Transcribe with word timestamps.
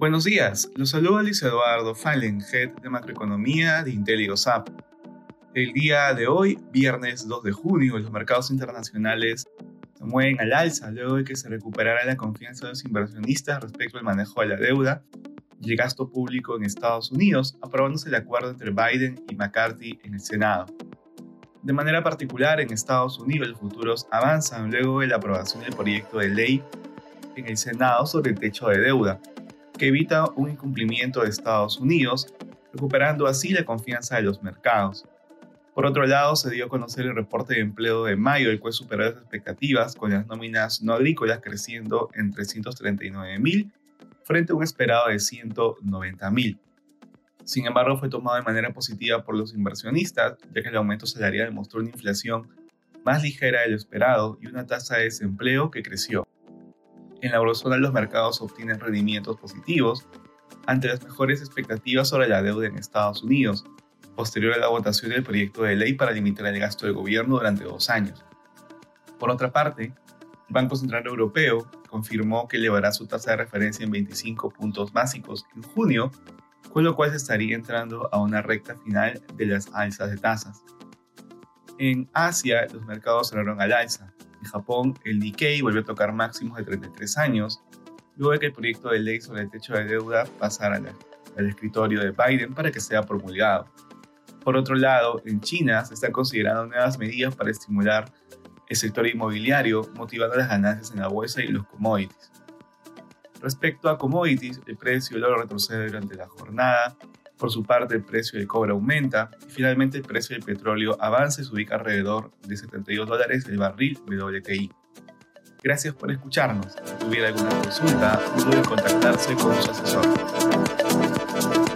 Buenos 0.00 0.24
días, 0.24 0.70
los 0.76 0.88
saluda 0.88 1.22
Luis 1.22 1.42
Eduardo 1.42 1.94
Fallen, 1.94 2.40
Head 2.40 2.70
de 2.82 2.88
Macroeconomía 2.88 3.82
de 3.82 3.90
IntelliGoSap. 3.90 4.68
El 5.54 5.72
día 5.74 6.14
de 6.14 6.26
hoy, 6.26 6.58
viernes 6.72 7.28
2 7.28 7.42
de 7.42 7.52
junio, 7.52 7.98
los 7.98 8.10
mercados 8.10 8.50
internacionales 8.50 9.46
se 9.92 10.04
mueven 10.04 10.40
al 10.40 10.54
alza 10.54 10.90
luego 10.90 11.16
de 11.16 11.24
que 11.24 11.36
se 11.36 11.50
recuperara 11.50 12.04
la 12.06 12.16
confianza 12.16 12.64
de 12.64 12.72
los 12.72 12.84
inversionistas 12.86 13.62
respecto 13.62 13.98
al 13.98 14.04
manejo 14.04 14.40
de 14.40 14.46
la 14.46 14.56
deuda 14.56 15.04
y 15.60 15.72
el 15.72 15.76
gasto 15.76 16.08
público 16.08 16.56
en 16.56 16.64
Estados 16.64 17.12
Unidos, 17.12 17.58
aprobándose 17.60 18.08
el 18.08 18.14
acuerdo 18.14 18.50
entre 18.50 18.70
Biden 18.70 19.22
y 19.28 19.34
McCarthy 19.34 20.00
en 20.02 20.14
el 20.14 20.20
Senado. 20.20 20.64
De 21.62 21.72
manera 21.74 22.02
particular, 22.02 22.60
en 22.60 22.72
Estados 22.72 23.18
Unidos 23.18 23.48
los 23.48 23.58
futuros 23.58 24.06
avanzan 24.10 24.70
luego 24.70 25.00
de 25.00 25.08
la 25.08 25.16
aprobación 25.16 25.62
del 25.62 25.74
proyecto 25.74 26.18
de 26.18 26.30
ley 26.30 26.62
en 27.36 27.48
el 27.48 27.56
Senado 27.58 28.06
sobre 28.06 28.30
el 28.30 28.38
techo 28.38 28.68
de 28.68 28.78
deuda, 28.78 29.20
que 29.76 29.88
evita 29.88 30.24
un 30.36 30.50
incumplimiento 30.50 31.22
de 31.22 31.28
Estados 31.28 31.78
Unidos, 31.78 32.32
recuperando 32.72 33.26
así 33.26 33.50
la 33.50 33.64
confianza 33.64 34.16
de 34.16 34.22
los 34.22 34.42
mercados. 34.42 35.06
Por 35.74 35.86
otro 35.86 36.06
lado, 36.06 36.34
se 36.34 36.50
dio 36.50 36.66
a 36.66 36.68
conocer 36.68 37.06
el 37.06 37.14
reporte 37.14 37.54
de 37.54 37.60
empleo 37.60 38.04
de 38.04 38.16
mayo, 38.16 38.50
el 38.50 38.58
cual 38.58 38.72
superó 38.72 39.04
las 39.04 39.14
expectativas, 39.14 39.94
con 39.94 40.10
las 40.10 40.26
nóminas 40.26 40.82
no 40.82 40.94
agrícolas 40.94 41.40
creciendo 41.42 42.08
en 42.14 42.32
339.000 42.32 43.70
frente 44.24 44.52
a 44.52 44.56
un 44.56 44.62
esperado 44.62 45.08
de 45.08 45.16
190.000. 45.16 46.58
Sin 47.50 47.66
embargo, 47.66 47.98
fue 47.98 48.08
tomado 48.08 48.36
de 48.36 48.44
manera 48.44 48.72
positiva 48.72 49.24
por 49.24 49.34
los 49.34 49.54
inversionistas, 49.54 50.38
ya 50.54 50.62
que 50.62 50.68
el 50.68 50.76
aumento 50.76 51.04
salarial 51.04 51.52
mostró 51.52 51.80
una 51.80 51.90
inflación 51.90 52.48
más 53.04 53.24
ligera 53.24 53.62
de 53.62 53.70
lo 53.70 53.76
esperado 53.76 54.38
y 54.40 54.46
una 54.46 54.66
tasa 54.66 54.98
de 54.98 55.02
desempleo 55.06 55.68
que 55.68 55.82
creció. 55.82 56.28
En 57.20 57.32
la 57.32 57.38
eurozona 57.38 57.76
los 57.76 57.92
mercados 57.92 58.40
obtienen 58.40 58.78
rendimientos 58.78 59.36
positivos 59.36 60.06
ante 60.66 60.86
las 60.86 61.02
mejores 61.02 61.40
expectativas 61.40 62.08
sobre 62.08 62.28
la 62.28 62.40
deuda 62.40 62.68
en 62.68 62.78
Estados 62.78 63.24
Unidos, 63.24 63.64
posterior 64.14 64.54
a 64.54 64.58
la 64.58 64.68
votación 64.68 65.10
del 65.10 65.24
proyecto 65.24 65.64
de 65.64 65.74
ley 65.74 65.94
para 65.94 66.12
limitar 66.12 66.46
el 66.46 66.60
gasto 66.60 66.86
del 66.86 66.94
gobierno 66.94 67.34
durante 67.34 67.64
dos 67.64 67.90
años. 67.90 68.24
Por 69.18 69.28
otra 69.28 69.50
parte, 69.50 69.86
el 69.86 70.54
Banco 70.54 70.76
Central 70.76 71.04
Europeo 71.04 71.68
confirmó 71.88 72.46
que 72.46 72.58
elevará 72.58 72.92
su 72.92 73.08
tasa 73.08 73.32
de 73.32 73.38
referencia 73.38 73.84
en 73.84 73.90
25 73.90 74.50
puntos 74.50 74.92
básicos 74.92 75.46
en 75.56 75.62
junio, 75.62 76.12
con 76.72 76.84
lo 76.84 76.94
cual 76.94 77.10
se 77.10 77.16
estaría 77.16 77.54
entrando 77.54 78.08
a 78.12 78.20
una 78.20 78.42
recta 78.42 78.76
final 78.76 79.20
de 79.34 79.46
las 79.46 79.68
alzas 79.74 80.10
de 80.10 80.16
tasas. 80.16 80.62
En 81.78 82.08
Asia, 82.12 82.66
los 82.72 82.84
mercados 82.84 83.30
cerraron 83.30 83.60
al 83.60 83.72
alza. 83.72 84.12
En 84.42 84.48
Japón, 84.50 84.94
el 85.04 85.18
Nikkei 85.18 85.60
volvió 85.62 85.80
a 85.80 85.84
tocar 85.84 86.12
máximos 86.12 86.58
de 86.58 86.64
33 86.64 87.18
años, 87.18 87.62
luego 88.16 88.32
de 88.32 88.38
que 88.38 88.46
el 88.46 88.52
proyecto 88.52 88.90
de 88.90 88.98
ley 89.00 89.20
sobre 89.20 89.42
el 89.42 89.50
techo 89.50 89.74
de 89.74 89.84
deuda 89.84 90.24
pasara 90.38 90.80
al 91.36 91.46
escritorio 91.46 92.00
de 92.00 92.10
Biden 92.12 92.54
para 92.54 92.70
que 92.70 92.80
sea 92.80 93.02
promulgado. 93.02 93.66
Por 94.44 94.56
otro 94.56 94.74
lado, 94.74 95.22
en 95.26 95.40
China 95.40 95.84
se 95.84 95.94
están 95.94 96.12
considerando 96.12 96.66
nuevas 96.66 96.98
medidas 96.98 97.34
para 97.34 97.50
estimular 97.50 98.12
el 98.68 98.76
sector 98.76 99.06
inmobiliario, 99.06 99.90
motivando 99.94 100.36
las 100.36 100.48
ganancias 100.48 100.92
en 100.92 101.00
la 101.00 101.08
bolsa 101.08 101.42
y 101.42 101.48
los 101.48 101.66
commodities. 101.66 102.30
Respecto 103.40 103.88
a 103.88 103.98
commodities, 103.98 104.60
el 104.66 104.76
precio 104.76 105.16
del 105.16 105.24
oro 105.24 105.42
retrocede 105.42 105.86
durante 105.86 106.14
la 106.14 106.28
jornada, 106.28 106.96
por 107.40 107.50
su 107.50 107.64
parte 107.64 107.94
el 107.94 108.04
precio 108.04 108.38
del 108.38 108.46
cobre 108.46 108.72
aumenta 108.72 109.30
y 109.48 109.50
finalmente 109.50 109.96
el 109.96 110.04
precio 110.04 110.36
del 110.36 110.44
petróleo 110.44 110.96
avanza 111.00 111.40
y 111.40 111.46
se 111.46 111.52
ubica 111.52 111.76
alrededor 111.76 112.30
de 112.46 112.56
72 112.56 113.08
dólares 113.08 113.46
el 113.46 113.56
barril 113.56 113.98
WTI. 114.06 114.70
Gracias 115.62 115.94
por 115.94 116.10
escucharnos. 116.10 116.72
Si 116.72 117.04
tuviera 117.04 117.28
alguna 117.28 117.48
consulta, 117.48 118.20
no 118.36 118.44
duden 118.44 118.64
contactarse 118.64 119.34
con 119.34 119.62
su 119.62 119.70
asesor. 119.70 121.69